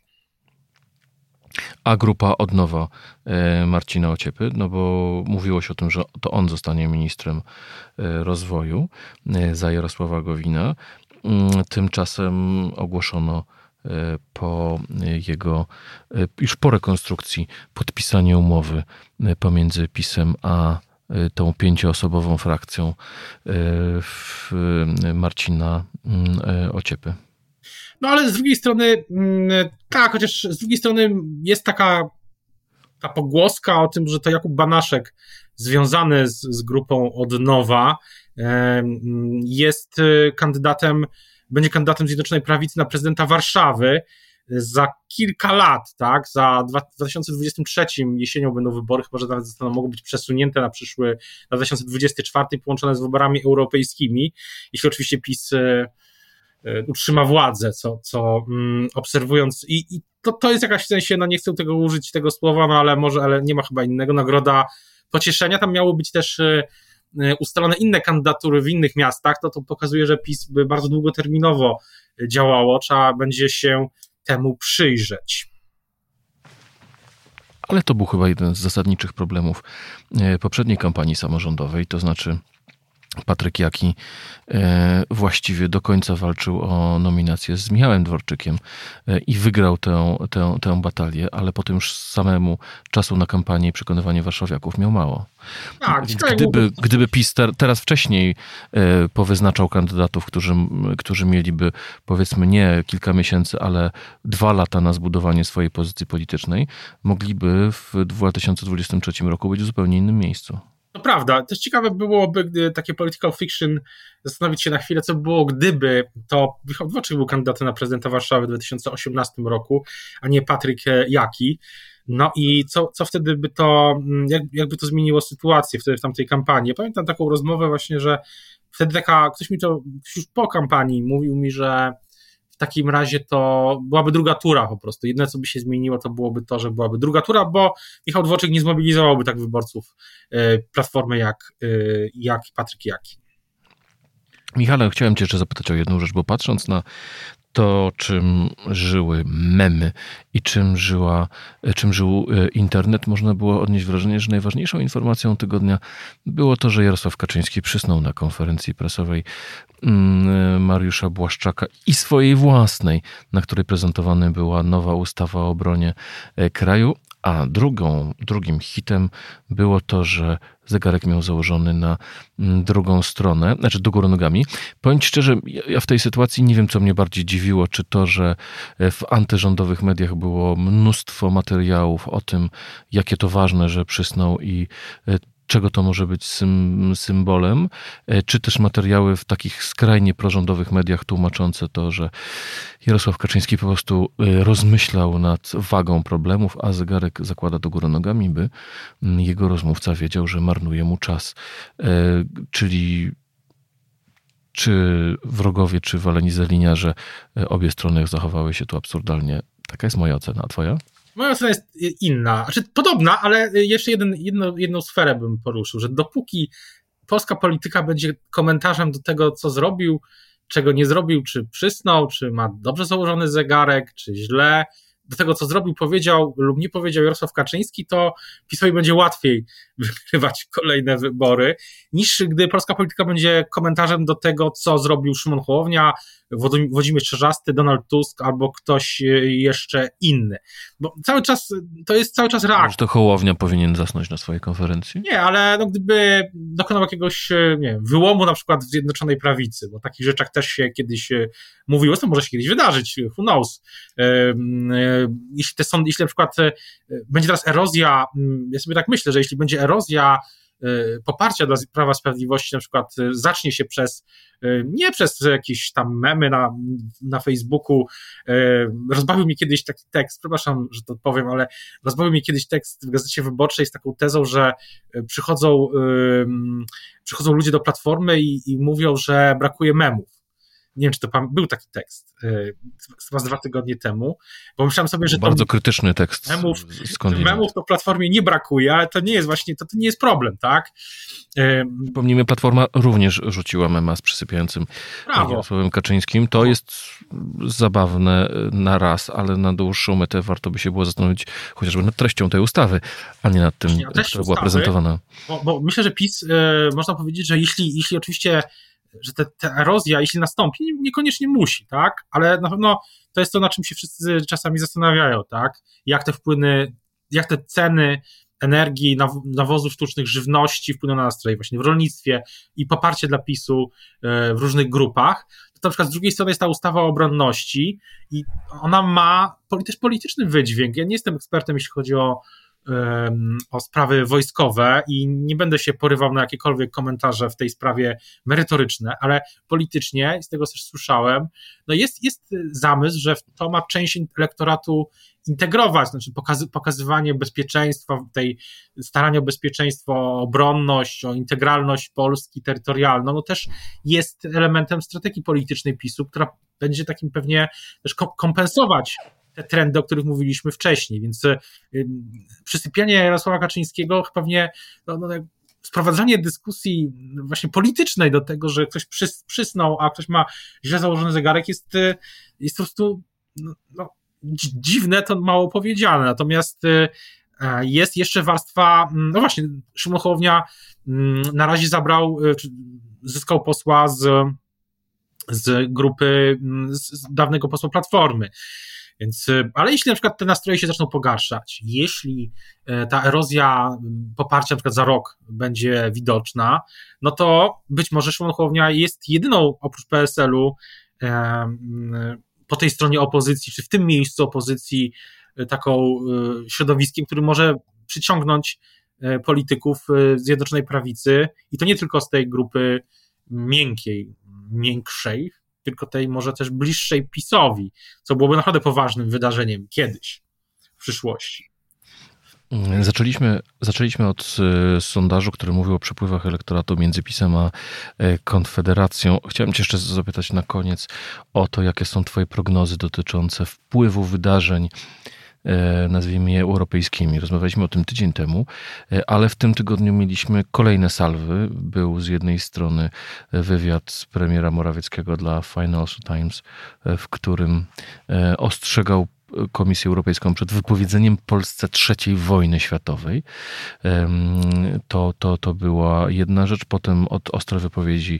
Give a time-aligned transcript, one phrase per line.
[1.84, 2.88] A grupa od nowa
[3.26, 8.24] e, Marcina Ociepy, no bo mówiło się o tym, że to on zostanie ministrem e,
[8.24, 8.90] rozwoju
[9.36, 10.76] e, za Jarosława Gowina.
[11.24, 13.44] Mm, tymczasem ogłoszono
[14.34, 14.80] po
[15.28, 15.66] jego,
[16.42, 18.84] już po rekonstrukcji, podpisanie umowy
[19.40, 20.80] pomiędzy PiSem a
[21.34, 22.94] tą pięcioosobową frakcją
[25.14, 26.40] Marcina mm,
[26.74, 27.14] Ociepy.
[28.06, 31.10] No ale z drugiej strony, mm, tak, chociaż z drugiej strony
[31.44, 32.10] jest taka
[33.02, 35.14] ta pogłoska o tym, że to Jakub Banaszek
[35.56, 37.98] związany z, z grupą od nowa
[39.44, 41.06] jest y, kandydatem,
[41.50, 44.02] będzie kandydatem Zjednoczonej Prawicy na prezydenta Warszawy
[44.48, 46.64] za kilka lat, tak, za
[46.98, 47.86] 2023
[48.18, 51.18] jesienią będą wybory, chyba że nawet zostaną, mogą być przesunięte na przyszły,
[51.52, 54.34] na 2024 połączone z wyborami europejskimi,
[54.74, 55.86] jeśli oczywiście PiS y,
[56.88, 61.26] utrzyma władzę, co, co um, obserwując i, i, to, to jest jakaś w sensie, no
[61.26, 64.66] nie chcę tego użyć tego słowa, no ale może, ale nie ma chyba innego, nagroda
[65.12, 66.64] pocieszenia, tam miało być też y,
[67.40, 71.80] ustalone inne kandydatury w innych miastach, to to pokazuje, że PiS by bardzo długoterminowo
[72.32, 73.88] działało, trzeba będzie się
[74.24, 75.56] temu przyjrzeć.
[77.68, 79.64] Ale to był chyba jeden z zasadniczych problemów
[80.42, 82.38] poprzedniej kampanii samorządowej, to znaczy
[83.24, 83.96] Patryk Jaki
[84.52, 88.58] e, właściwie do końca walczył o nominację z Michałem Dworczykiem
[89.08, 92.58] e, i wygrał tę, tę, tę batalię, ale potem już samemu
[92.92, 95.26] czasu na kampanię i przekonywanie warszawiaków miał mało.
[95.80, 98.36] Tak, Więc gdyby, gdyby PiS teraz wcześniej
[98.72, 100.56] e, powyznaczał kandydatów, którzy,
[100.98, 101.72] którzy mieliby
[102.06, 103.92] powiedzmy nie kilka miesięcy, ale
[104.26, 106.68] dwa lata na zbudowanie swojej pozycji politycznej,
[107.04, 110.60] mogliby w 2023 roku być w zupełnie innym miejscu.
[111.06, 111.44] Prawda.
[111.44, 113.80] Też ciekawe byłoby, gdy takie political fiction,
[114.24, 118.46] zastanowić się na chwilę, co było, gdyby to Michał Dworczyk był kandydatem na prezydenta Warszawy
[118.46, 119.84] w 2018 roku,
[120.22, 121.60] a nie Patryk Jaki.
[122.08, 126.02] No i co, co wtedy by to, mm, jak, jakby to zmieniło sytuację wtedy w
[126.02, 126.74] tamtej kampanii?
[126.74, 128.18] Pamiętam taką rozmowę właśnie, że
[128.72, 129.82] wtedy taka, ktoś mi to
[130.16, 131.94] już po kampanii mówił mi, że
[132.56, 135.08] w takim razie to byłaby druga tura po prostu.
[135.08, 137.74] Jedne, co by się zmieniło, to byłoby to, że byłaby druga tura, bo
[138.08, 139.96] Michał Dworczyk nie zmobilizowałby tak wyborców
[140.32, 141.68] e, Platformy jak, e,
[142.14, 143.18] jak Patryk Jaki.
[144.56, 146.84] Michale, chciałem Cię jeszcze zapytać o jedną rzecz, bo patrząc na
[147.56, 149.92] to, czym żyły memy
[150.34, 151.28] i czym, żyła,
[151.76, 155.80] czym żył e, internet, można było odnieść wrażenie, że najważniejszą informacją tygodnia
[156.26, 159.24] było to, że Jarosław Kaczyński przysnął na konferencji prasowej
[159.84, 163.02] mm, e, Mariusza Błaszczaka i swojej własnej,
[163.34, 165.94] na której prezentowana była nowa ustawa o obronie
[166.36, 166.96] e, kraju,
[167.26, 169.10] a drugą, drugim hitem
[169.50, 171.98] było to, że zegarek miał założony na
[172.40, 174.46] mm, drugą stronę, znaczy do góry nogami.
[174.82, 175.36] Powiem Ci szczerze,
[175.68, 178.36] ja w tej sytuacji nie wiem, co mnie bardziej dziwiło, czy to, że
[178.80, 182.50] w antyrządowych mediach było mnóstwo materiałów o tym,
[182.92, 184.68] jakie to ważne, że przysnął i
[185.08, 186.26] e, czego to może być
[186.96, 187.70] symbolem,
[188.08, 192.10] e, czy też materiały w takich skrajnie prorządowych mediach tłumaczące to, że
[192.86, 198.30] Jarosław Kaczyński po prostu e, rozmyślał nad wagą problemów, a zegarek zakłada do góry nogami,
[198.30, 198.50] by
[199.02, 201.36] jego rozmówca wiedział, że marnuje mu czas.
[201.80, 201.86] E,
[202.52, 203.12] czyli
[204.52, 204.72] czy
[205.24, 206.94] wrogowie, czy waleni zeliniarze,
[207.36, 209.42] obie strony zachowały się tu absurdalnie.
[209.68, 210.78] Taka jest moja ocena, a twoja?
[211.16, 215.90] Moja ocena jest inna, znaczy podobna, ale jeszcze jeden, jedno, jedną sferę bym poruszył, że
[215.90, 216.52] dopóki
[217.08, 220.02] polska polityka będzie komentarzem do tego, co zrobił,
[220.48, 224.66] czego nie zrobił, czy przysnął, czy ma dobrze założony zegarek, czy źle,
[225.10, 228.14] do tego, co zrobił, powiedział lub nie powiedział Jarosław Kaczyński, to
[228.48, 229.46] PiSowi będzie łatwiej
[229.78, 231.56] wygrywać kolejne wybory,
[231.94, 235.94] niż gdy polska polityka będzie komentarzem do tego, co zrobił Szymon Hołownia,
[236.72, 240.38] Włodzimierz Czerzasty, Donald Tusk albo ktoś e, jeszcze inny.
[240.80, 241.50] Bo cały czas,
[241.86, 242.72] to jest cały czas reakcja.
[242.72, 245.02] Czy to Hołownia powinien zasnąć na swojej konferencji?
[245.02, 249.70] Nie, ale no, gdyby dokonał jakiegoś e, nie wiem, wyłomu na przykład w Zjednoczonej Prawicy,
[249.72, 251.28] bo o takich rzeczach też się kiedyś e,
[251.68, 253.62] mówiło, to może się kiedyś wydarzyć, who knows.
[255.34, 256.36] Jeśli, te sądy, jeśli na przykład
[257.10, 258.06] będzie teraz erozja,
[258.52, 260.18] ja sobie tak myślę, że jeśli będzie erozja
[260.64, 264.06] Y, poparcia dla Prawa Sprawiedliwości na przykład zacznie się przez,
[264.66, 266.50] nie przez jakieś tam memy na,
[267.02, 267.86] na Facebooku,
[268.92, 271.48] rozbawił mi kiedyś taki tekst, przepraszam, że to powiem, ale
[271.84, 274.54] rozbawił mi kiedyś tekst w Gazecie Wyborczej z taką tezą, że
[275.08, 275.68] przychodzą,
[277.04, 280.15] przychodzą ludzie do Platformy i, i mówią, że brakuje memów
[280.76, 282.56] nie wiem, czy to pan, był taki tekst y,
[283.10, 284.18] chyba z dwa tygodnie temu,
[284.58, 286.30] bo myślałem sobie, że bardzo krytyczny tekst.
[286.30, 286.66] Memów,
[287.18, 290.38] memów to platformie nie brakuje, ale to nie jest właśnie, to, to nie jest problem,
[290.38, 290.72] tak?
[291.84, 294.66] Przypomnijmy, Platforma również rzuciła mema z przysypiającym
[295.08, 296.28] Jarosławem Kaczyńskim.
[296.28, 296.72] To jest
[297.48, 302.30] zabawne na raz, ale na dłuższą metę warto by się było zastanowić chociażby nad treścią
[302.30, 302.82] tej ustawy,
[303.24, 303.72] a nie nad tym,
[304.08, 305.00] która była prezentowana.
[305.28, 306.30] Bo, bo myślę, że PiS, y,
[306.76, 308.44] można powiedzieć, że jeśli, jeśli oczywiście
[309.02, 312.06] że te, ta erozja, jeśli nastąpi, niekoniecznie musi, tak?
[312.12, 312.80] Ale na pewno
[313.14, 315.52] to jest to, na czym się wszyscy czasami zastanawiają, tak?
[315.86, 316.74] Jak te wpływy,
[317.12, 318.02] jak te ceny
[318.42, 322.24] energii, nawozów sztucznych, żywności wpłyną na nastroje właśnie w rolnictwie
[322.56, 323.72] i poparcie dla PiSu
[324.04, 325.26] e, w różnych grupach.
[325.62, 327.80] To na przykład z drugiej strony jest ta ustawa o obronności
[328.12, 328.24] i
[328.62, 330.78] ona ma też polityczny wydźwięk.
[330.78, 332.22] Ja nie jestem ekspertem, jeśli chodzi o
[333.52, 338.94] o sprawy wojskowe i nie będę się porywał na jakiekolwiek komentarze w tej sprawie merytoryczne,
[339.02, 341.28] ale politycznie, z tego też słyszałem,
[341.68, 344.90] no jest, jest zamysł, że to ma część elektoratu
[345.28, 348.38] integrować, znaczy pokazy, pokazywanie bezpieczeństwa, tej
[348.82, 353.48] starania o bezpieczeństwo, o obronność, o integralność Polski terytorialną, no też
[353.86, 356.28] jest elementem strategii politycznej PiSu, która
[356.60, 357.48] będzie takim pewnie
[357.84, 358.98] też kompensować
[359.36, 361.38] te trendy, o których mówiliśmy wcześniej, więc y,
[362.44, 364.52] przysypianie Jarosława Kaczyńskiego pewnie
[364.88, 365.08] no, no,
[365.62, 366.94] sprowadzanie dyskusji
[367.24, 370.26] właśnie politycznej do tego, że ktoś przys, przysnął, a ktoś ma
[370.66, 371.96] źle założony zegarek jest, y,
[372.40, 373.02] jest po prostu
[373.38, 373.90] no, no,
[374.60, 376.90] dziwne, to mało powiedziane, natomiast y,
[377.62, 379.44] jest jeszcze warstwa, mm, no właśnie,
[379.74, 380.44] Szymon Hołownia
[380.88, 382.18] mm, na razie zabrał,
[383.04, 384.28] zyskał posła z,
[385.30, 388.30] z grupy, mm, z dawnego posła Platformy.
[389.00, 392.32] Więc, y, ale jeśli na przykład te nastroje się zaczną pogarszać, jeśli
[392.66, 393.70] e, ta erozja
[394.18, 396.62] poparcia na przykład za rok będzie widoczna,
[397.02, 400.56] no to być może Szymon Hołownia jest jedyną oprócz PSL-u
[402.48, 404.92] po tej stronie opozycji, czy w tym miejscu opozycji
[405.36, 407.56] e, taką e, środowiskiem, który może
[407.88, 408.60] przyciągnąć
[409.26, 411.28] polityków Zjednoczonej Prawicy.
[411.52, 412.84] I to nie tylko z tej grupy
[413.30, 414.16] miękkiej,
[414.52, 415.32] miększej,
[415.66, 417.72] tylko tej może też bliższej PiSowi,
[418.04, 420.22] co byłoby naprawdę poważnym wydarzeniem kiedyś,
[420.74, 421.50] w przyszłości.
[422.82, 424.38] Zaczęliśmy, zaczęliśmy od
[424.78, 427.52] y, sondażu, który mówił o przepływach elektoratu między PiSem a
[428.02, 429.20] y, Konfederacją.
[429.30, 430.88] Chciałem Cię jeszcze zapytać na koniec
[431.34, 435.25] o to, jakie są Twoje prognozy dotyczące wpływu wydarzeń E,
[435.90, 437.20] nazwijmy je europejskimi.
[437.20, 438.46] Rozmawialiśmy o tym tydzień temu,
[438.92, 441.48] e, ale w tym tygodniu mieliśmy kolejne salwy.
[441.52, 442.90] Był z jednej strony
[443.32, 446.44] wywiad z premiera Morawieckiego dla Financial Times,
[446.86, 447.66] e, w którym
[448.38, 449.08] ostrzegał
[449.52, 453.24] Komisję Europejską przed wypowiedzeniem Polsce trzeciej wojny światowej.
[454.88, 456.66] To, to, to była jedna rzecz.
[456.66, 458.20] Potem od ostre wypowiedzi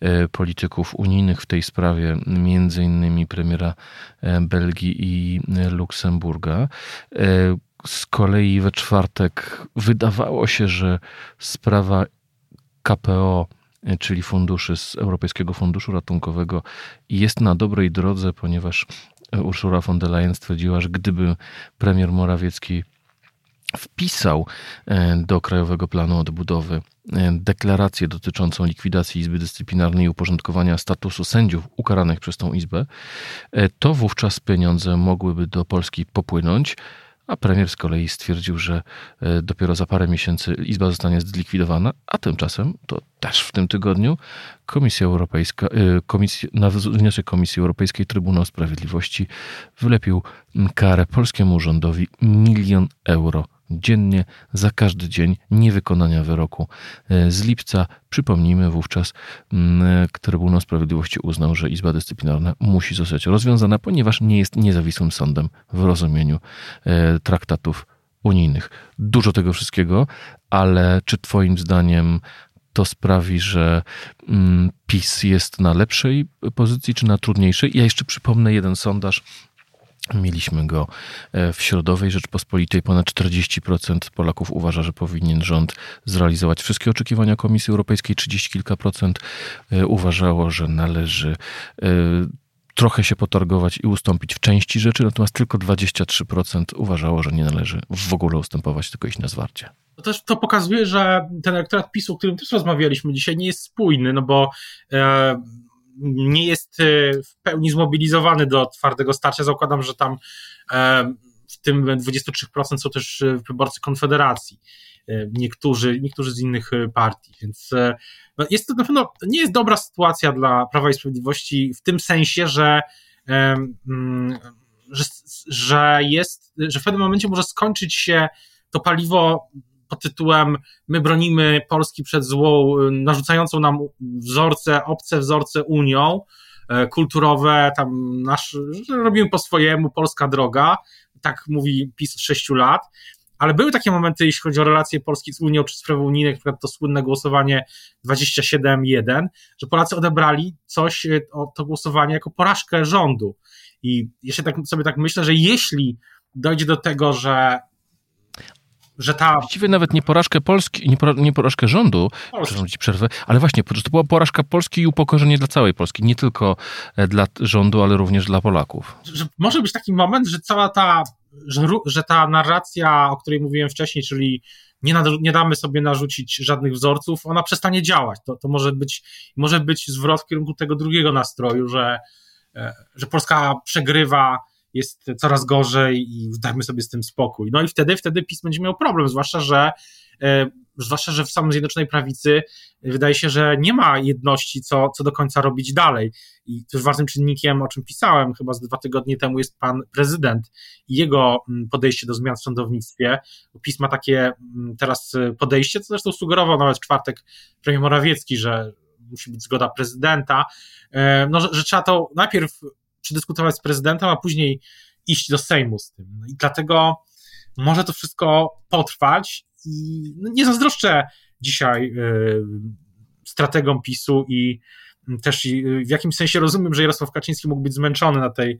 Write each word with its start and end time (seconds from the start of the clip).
e, 0.00 0.28
polityków 0.28 0.94
unijnych 0.94 1.42
w 1.42 1.46
tej 1.46 1.62
sprawie, 1.62 2.16
między 2.26 2.82
innymi 2.84 3.26
premiera 3.26 3.74
e, 4.20 4.40
Belgii 4.40 4.96
i 4.98 5.40
Luksemburga. 5.70 6.54
E, 6.56 6.68
z 7.86 8.06
kolei 8.06 8.60
we 8.60 8.70
czwartek 8.70 9.66
wydawało 9.76 10.46
się, 10.46 10.68
że 10.68 10.98
sprawa 11.38 12.06
KPO 12.82 13.46
czyli 13.98 14.22
funduszy 14.22 14.76
z 14.76 14.94
Europejskiego 14.96 15.52
Funduszu 15.52 15.92
Ratunkowego, 15.92 16.62
jest 17.08 17.40
na 17.40 17.54
dobrej 17.54 17.90
drodze, 17.90 18.32
ponieważ 18.32 18.86
Ursula 19.42 19.80
von 19.80 19.98
der 19.98 20.10
Leyen 20.10 20.34
stwierdziła, 20.34 20.80
że 20.80 20.88
gdyby 20.88 21.36
premier 21.78 22.12
Morawiecki 22.12 22.84
wpisał 23.76 24.46
e, 24.86 25.16
do 25.16 25.40
Krajowego 25.40 25.88
Planu 25.88 26.18
Odbudowy 26.18 26.82
e, 27.12 27.32
deklarację 27.32 28.08
dotyczącą 28.08 28.64
likwidacji 28.64 29.20
Izby 29.20 29.38
Dyscyplinarnej 29.38 30.04
i 30.04 30.08
uporządkowania 30.08 30.78
statusu 30.78 31.24
sędziów 31.24 31.68
ukaranych 31.76 32.20
przez 32.20 32.36
tą 32.36 32.52
Izbę, 32.52 32.86
e, 33.52 33.68
to 33.68 33.94
wówczas 33.94 34.40
pieniądze 34.40 34.96
mogłyby 34.96 35.46
do 35.46 35.64
Polski 35.64 36.06
popłynąć 36.06 36.76
a 37.26 37.36
premier 37.36 37.68
z 37.68 37.76
kolei 37.76 38.08
stwierdził, 38.08 38.58
że 38.58 38.82
e, 39.20 39.42
dopiero 39.42 39.74
za 39.74 39.86
parę 39.86 40.08
miesięcy 40.08 40.54
Izba 40.54 40.86
zostanie 40.86 41.20
zlikwidowana, 41.20 41.92
a 42.06 42.18
tymczasem, 42.18 42.74
to 42.86 43.00
też 43.20 43.40
w 43.40 43.52
tym 43.52 43.68
tygodniu, 43.68 44.18
Komisja 44.66 45.06
Europejska, 45.06 45.66
e, 45.66 45.70
komisja, 46.06 46.48
na 46.52 46.70
wniosek 46.70 47.26
Komisji 47.26 47.60
Europejskiej 47.60 48.06
Trybunał 48.06 48.44
Sprawiedliwości 48.44 49.26
wylepił 49.80 50.22
karę 50.74 51.06
polskiemu 51.06 51.60
rządowi 51.60 52.08
milion 52.22 52.88
euro 53.04 53.44
dziennie 53.70 54.24
za 54.52 54.70
każdy 54.70 55.08
dzień 55.08 55.36
niewykonania 55.50 56.24
wyroku 56.24 56.68
e, 57.08 57.30
z 57.30 57.44
lipca. 57.44 57.86
Przypomnijmy 58.08 58.70
wówczas, 58.70 59.12
mm, 59.52 60.08
Trybunał 60.20 60.60
Sprawiedliwości 60.60 61.20
uznał, 61.22 61.54
że 61.54 61.70
Izba 61.70 61.92
Dyscyplinarna 61.92 62.54
musi 62.60 62.94
zostać 62.94 63.26
rozwiązana, 63.26 63.78
ponieważ 63.78 64.20
nie 64.20 64.38
jest 64.38 64.56
niezawisłym 64.56 65.12
sądem 65.12 65.48
w 65.72 65.84
rozumieniu 65.84 66.38
e, 66.84 67.20
traktatów 67.20 67.86
unijnych. 68.22 68.70
Dużo 68.98 69.32
tego 69.32 69.52
wszystkiego, 69.52 70.06
ale 70.50 71.00
czy 71.04 71.18
Twoim 71.18 71.58
zdaniem 71.58 72.20
to 72.72 72.84
sprawi, 72.84 73.40
że 73.40 73.82
mm, 74.28 74.70
PiS 74.86 75.22
jest 75.22 75.60
na 75.60 75.72
lepszej 75.72 76.26
pozycji, 76.54 76.94
czy 76.94 77.06
na 77.06 77.18
trudniejszej? 77.18 77.70
Ja 77.74 77.84
jeszcze 77.84 78.04
przypomnę 78.04 78.52
jeden 78.52 78.76
sondaż 78.76 79.22
Mieliśmy 80.14 80.66
go 80.66 80.88
e, 81.32 81.52
w 81.52 81.62
Środowej 81.62 82.10
Rzeczpospolitej. 82.10 82.82
Ponad 82.82 83.06
40% 83.06 84.10
Polaków 84.14 84.50
uważa, 84.50 84.82
że 84.82 84.92
powinien 84.92 85.42
rząd 85.42 85.74
zrealizować 86.04 86.62
wszystkie 86.62 86.90
oczekiwania 86.90 87.36
Komisji 87.36 87.70
Europejskiej. 87.70 88.16
30 88.16 88.50
kilka 88.50 88.76
procent 88.76 89.18
e, 89.72 89.86
uważało, 89.86 90.50
że 90.50 90.68
należy 90.68 91.36
e, 91.82 91.86
trochę 92.74 93.04
się 93.04 93.16
potargować 93.16 93.78
i 93.82 93.86
ustąpić 93.86 94.34
w 94.34 94.40
części 94.40 94.80
rzeczy, 94.80 95.02
natomiast 95.04 95.34
tylko 95.34 95.58
23% 95.58 96.64
uważało, 96.76 97.22
że 97.22 97.30
nie 97.30 97.44
należy 97.44 97.80
w 97.90 98.14
ogóle 98.14 98.38
ustępować, 98.38 98.90
tylko 98.90 99.08
iść 99.08 99.18
na 99.18 99.28
zwarcie. 99.28 99.68
To 99.96 100.02
też 100.02 100.24
to 100.24 100.36
pokazuje, 100.36 100.86
że 100.86 101.28
ten 101.42 101.54
elektorat 101.54 101.92
PiSu, 101.92 102.12
o 102.12 102.16
którym 102.16 102.36
też 102.36 102.52
rozmawialiśmy 102.52 103.12
dzisiaj, 103.12 103.36
nie 103.36 103.46
jest 103.46 103.62
spójny, 103.62 104.12
no 104.12 104.22
bo 104.22 104.50
nie 106.02 106.46
jest 106.46 106.80
e, 106.80 106.84
w 107.22 107.36
pełni 107.42 107.70
zmobilizowany 107.70 108.46
do 108.46 108.66
twardego 108.66 109.12
starcia. 109.12 109.44
Zakładam, 109.44 109.82
że 109.82 109.94
tam 109.94 110.16
e, 110.72 111.14
w 111.48 111.60
tym 111.60 111.84
23% 111.84 112.78
są 112.78 112.90
też 112.90 113.22
e, 113.22 113.38
wyborcy 113.48 113.80
Konfederacji. 113.80 114.60
Niektórzy, 115.32 116.00
niektórzy 116.00 116.32
z 116.32 116.40
innych 116.40 116.70
partii, 116.94 117.32
więc 117.42 117.70
no, 118.38 118.46
jest 118.50 118.66
to 118.66 118.74
na 118.74 118.84
pewno 118.84 119.12
nie 119.22 119.40
jest 119.40 119.52
dobra 119.52 119.76
sytuacja 119.76 120.32
dla 120.32 120.66
Prawa 120.66 120.90
i 120.90 120.94
Sprawiedliwości 120.94 121.74
w 121.74 121.82
tym 121.82 122.00
sensie, 122.00 122.48
że, 122.48 122.80
mm, 123.28 124.38
że, 124.90 125.04
że 125.46 125.98
jest, 126.02 126.52
że 126.58 126.80
w 126.80 126.84
pewnym 126.84 127.02
momencie 127.02 127.28
może 127.28 127.42
skończyć 127.42 127.94
się 127.94 128.28
to 128.70 128.80
paliwo 128.80 129.48
pod 129.94 130.02
tytułem 130.02 130.56
My 130.88 131.00
bronimy 131.00 131.60
Polski 131.68 132.02
przed 132.02 132.24
złą, 132.24 132.76
narzucającą 132.90 133.60
nam 133.60 133.78
wzorce, 134.00 134.84
obce 134.84 135.18
wzorce 135.18 135.62
Unią, 135.62 136.20
e, 136.68 136.86
kulturowe, 136.86 137.72
tam 137.76 138.22
nasz, 138.22 138.56
robimy 139.04 139.30
po 139.30 139.38
swojemu, 139.38 139.90
polska 139.90 140.28
droga, 140.28 140.76
tak 141.20 141.44
mówi 141.48 141.92
PiS 141.96 142.16
od 142.16 142.20
sześciu 142.20 142.54
lat, 142.54 142.80
ale 143.38 143.54
były 143.54 143.72
takie 143.72 143.90
momenty, 143.90 144.26
jeśli 144.26 144.40
chodzi 144.40 144.60
o 144.60 144.64
relacje 144.64 145.00
Polski 145.00 145.32
z 145.32 145.40
Unią 145.40 145.64
czy 145.64 145.76
sprawy 145.76 146.02
unijne, 146.02 146.30
na 146.30 146.36
przykład 146.36 146.60
to 146.60 146.68
słynne 146.68 147.02
głosowanie 147.02 147.64
27-1, 148.08 149.26
że 149.58 149.66
Polacy 149.66 149.96
odebrali 149.96 150.56
coś, 150.66 151.06
e, 151.06 151.20
to 151.56 151.64
głosowanie 151.64 152.14
jako 152.14 152.30
porażkę 152.30 152.84
rządu. 152.84 153.36
I 153.82 154.08
jeszcze 154.22 154.42
tak 154.42 154.56
sobie 154.66 154.84
tak 154.84 154.96
myślę, 154.96 155.24
że 155.24 155.34
jeśli 155.34 155.98
dojdzie 156.34 156.66
do 156.66 156.76
tego, 156.76 157.12
że 157.12 157.58
że 158.98 159.14
ta... 159.14 159.32
Właściwie 159.32 159.68
nawet 159.68 159.92
nie 159.92 160.02
porażkę 160.02 160.40
Polski, 160.40 160.88
nie, 160.88 160.96
nie 161.16 161.32
porażkę 161.32 161.68
rządu, 161.68 162.10
przepraszam 162.42 162.68
ci 162.68 162.78
przerwę, 162.78 163.08
ale 163.26 163.38
właśnie, 163.40 163.64
to 163.64 163.90
była 163.90 164.04
porażka 164.04 164.42
Polski 164.42 164.80
i 164.80 164.86
upokorzenie 164.86 165.38
dla 165.38 165.46
całej 165.46 165.74
Polski, 165.74 166.04
nie 166.04 166.14
tylko 166.14 166.56
e, 166.96 167.08
dla 167.08 167.26
rządu, 167.40 167.82
ale 167.82 167.96
również 167.96 168.26
dla 168.26 168.40
Polaków. 168.40 168.96
Że 169.04 169.26
może 169.38 169.62
być 169.62 169.72
taki 169.72 169.92
moment, 169.92 170.28
że 170.28 170.38
cała 170.40 170.68
ta 170.68 171.02
że, 171.46 171.66
że 171.86 172.02
ta 172.02 172.28
narracja, 172.28 173.10
o 173.10 173.16
której 173.16 173.40
mówiłem 173.40 173.68
wcześniej, 173.68 174.04
czyli 174.04 174.42
nie, 174.82 174.94
nie 175.20 175.32
damy 175.32 175.56
sobie 175.56 175.80
narzucić 175.80 176.36
żadnych 176.36 176.72
wzorców, 176.72 177.26
ona 177.26 177.42
przestanie 177.42 177.82
działać. 177.82 178.18
To, 178.26 178.36
to 178.36 178.48
może, 178.48 178.72
być, 178.72 179.02
może 179.36 179.60
być 179.60 179.86
zwrot 179.86 180.22
w 180.22 180.26
kierunku 180.26 180.54
tego 180.54 180.74
drugiego 180.76 181.12
nastroju, 181.12 181.68
że, 181.68 181.98
e, 182.56 182.72
że 182.94 183.06
Polska 183.06 183.54
przegrywa, 183.64 184.38
jest 184.74 185.04
coraz 185.20 185.44
gorzej 185.44 186.06
i 186.08 186.30
dajmy 186.42 186.62
sobie 186.62 186.82
z 186.82 186.88
tym 186.88 187.02
spokój. 187.02 187.50
No 187.52 187.62
i 187.62 187.68
wtedy, 187.68 187.96
wtedy 187.96 188.22
PiS 188.22 188.40
będzie 188.40 188.62
miał 188.62 188.76
problem, 188.76 189.08
zwłaszcza, 189.08 189.40
że 189.40 189.72
e, 190.22 190.50
zwłaszcza, 190.78 191.12
że 191.12 191.24
w 191.24 191.30
samej 191.30 191.52
Zjednoczonej 191.52 191.86
Prawicy 191.86 192.42
wydaje 192.82 193.14
się, 193.14 193.30
że 193.30 193.56
nie 193.58 193.72
ma 193.72 193.98
jedności, 193.98 194.60
co, 194.60 194.90
co 194.96 195.04
do 195.04 195.12
końca 195.12 195.40
robić 195.40 195.72
dalej. 195.72 196.12
I 196.46 196.64
też 196.66 196.82
ważnym 196.82 197.06
czynnikiem, 197.06 197.62
o 197.62 197.68
czym 197.68 197.84
pisałem 197.84 198.34
chyba 198.34 198.52
z 198.52 198.60
dwa 198.60 198.76
tygodnie 198.76 199.16
temu, 199.16 199.38
jest 199.38 199.58
pan 199.58 199.80
prezydent 199.94 200.52
i 200.88 200.96
jego 200.96 201.36
mm, 201.48 201.68
podejście 201.68 202.06
do 202.06 202.14
zmian 202.14 202.36
w 202.36 202.42
sądownictwie. 202.42 203.18
PiS 203.62 203.80
ma 203.80 203.88
takie 203.88 204.32
mm, 204.56 204.76
teraz 204.76 205.12
podejście, 205.38 205.80
co 205.80 205.86
zresztą 205.86 206.12
sugerował 206.12 206.58
nawet 206.58 206.76
w 206.76 206.80
czwartek 206.80 207.24
premier 207.62 207.80
Morawiecki, 207.80 208.36
że 208.36 208.72
musi 209.10 209.30
być 209.30 209.42
zgoda 209.42 209.68
prezydenta, 209.68 210.44
e, 210.90 211.28
no, 211.30 211.40
że, 211.40 211.48
że 211.52 211.64
trzeba 211.64 211.82
to 211.82 212.10
najpierw 212.16 212.60
przedyskutować 213.04 213.56
z 213.56 213.60
prezydentem, 213.60 214.08
a 214.08 214.16
później 214.16 214.60
iść 215.06 215.30
do 215.30 215.38
Sejmu 215.38 215.78
z 215.78 215.92
tym. 215.92 216.06
No 216.20 216.26
I 216.26 216.34
dlatego 216.36 216.96
może 217.56 217.84
to 217.84 217.92
wszystko 217.92 218.50
potrwać 218.68 219.46
i 219.66 220.02
no, 220.16 220.30
nie 220.34 220.46
zazdroszczę 220.46 221.02
dzisiaj 221.40 221.92
y, 221.98 222.44
strategom 223.26 223.82
PiSu 223.82 224.24
i 224.28 224.60
też 225.22 225.46
w 225.86 225.90
jakimś 225.90 226.16
sensie 226.16 226.40
rozumiem, 226.40 226.74
że 226.74 226.82
Jarosław 226.82 227.10
Kaczyński 227.10 227.48
mógł 227.48 227.62
być 227.62 227.74
zmęczony 227.74 228.20
na 228.20 228.30
tej 228.30 228.58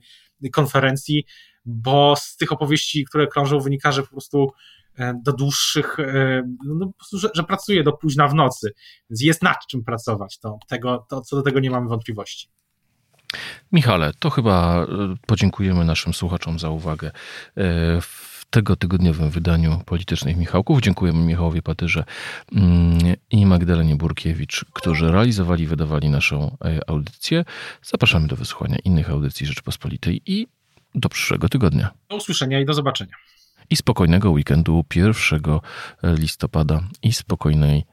konferencji, 0.53 1.25
bo 1.65 2.15
z 2.15 2.37
tych 2.37 2.51
opowieści, 2.51 3.05
które 3.05 3.27
krążą, 3.27 3.59
wynika, 3.59 3.91
że 3.91 4.03
po 4.03 4.09
prostu 4.09 4.51
e, 4.97 5.13
do 5.23 5.33
dłuższych, 5.33 5.99
e, 5.99 6.43
no, 6.65 6.91
prostu, 6.97 7.17
że, 7.17 7.29
że, 7.33 7.43
pracuje 7.43 7.83
do 7.83 7.93
późna 7.93 8.27
w 8.27 8.33
nocy, 8.33 8.73
więc 9.09 9.21
jest 9.21 9.43
nad 9.43 9.57
czym 9.69 9.83
pracować. 9.83 10.39
To, 10.39 10.59
tego, 10.67 11.05
to, 11.09 11.21
co 11.21 11.35
do 11.35 11.41
tego 11.41 11.59
nie 11.59 11.71
mamy 11.71 11.87
wątpliwości. 11.87 12.49
Michale, 13.71 14.11
to 14.19 14.29
chyba 14.29 14.83
e, 14.83 14.87
podziękujemy 15.27 15.85
naszym 15.85 16.13
słuchaczom 16.13 16.59
za 16.59 16.69
uwagę 16.69 17.11
w 18.01 18.35
tego 18.49 18.75
tygodniowym 18.75 19.29
wydaniu 19.29 19.81
Politycznych 19.85 20.37
Michałków. 20.37 20.81
Dziękujemy 20.81 21.19
Michałowi 21.19 21.61
Patyrze 21.61 22.03
mm, 22.51 23.15
i 23.31 23.45
Magdalenie 23.45 23.95
Burkiewicz, 23.95 24.65
którzy 24.73 25.11
realizowali 25.11 25.63
i 25.63 25.67
wydawali 25.67 26.09
naszą 26.09 26.57
e, 26.65 26.89
audycję. 26.89 27.45
Zapraszamy 27.81 28.27
do 28.27 28.35
wysłuchania 28.35 28.77
innych 28.83 29.09
audycji 29.09 29.45
Rzeczpospolitej 29.45 30.21
i 30.25 30.47
do 30.95 31.09
przyszłego 31.09 31.49
tygodnia. 31.49 31.91
Do 32.09 32.15
usłyszenia 32.15 32.59
i 32.59 32.65
do 32.65 32.73
zobaczenia. 32.73 33.13
I 33.69 33.75
spokojnego 33.75 34.31
weekendu 34.31 34.85
1 34.95 35.41
listopada 36.03 36.83
i 37.03 37.13
spokojnej 37.13 37.85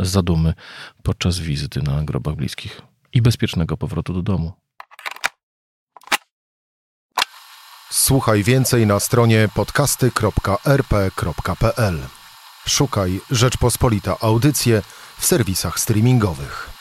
zadumy 0.00 0.54
podczas 1.02 1.38
wizyty 1.38 1.82
na 1.82 2.02
grobach 2.02 2.34
bliskich 2.34 2.82
i 3.12 3.22
bezpiecznego 3.22 3.76
powrotu 3.76 4.14
do 4.14 4.22
domu. 4.22 4.52
Słuchaj 7.90 8.42
więcej 8.42 8.86
na 8.86 9.00
stronie 9.00 9.48
podcasty.rp.pl. 9.54 11.98
Szukaj 12.66 13.20
Rzeczpospolita 13.30 14.16
Audycje 14.20 14.82
w 15.18 15.26
serwisach 15.26 15.80
streamingowych. 15.80 16.77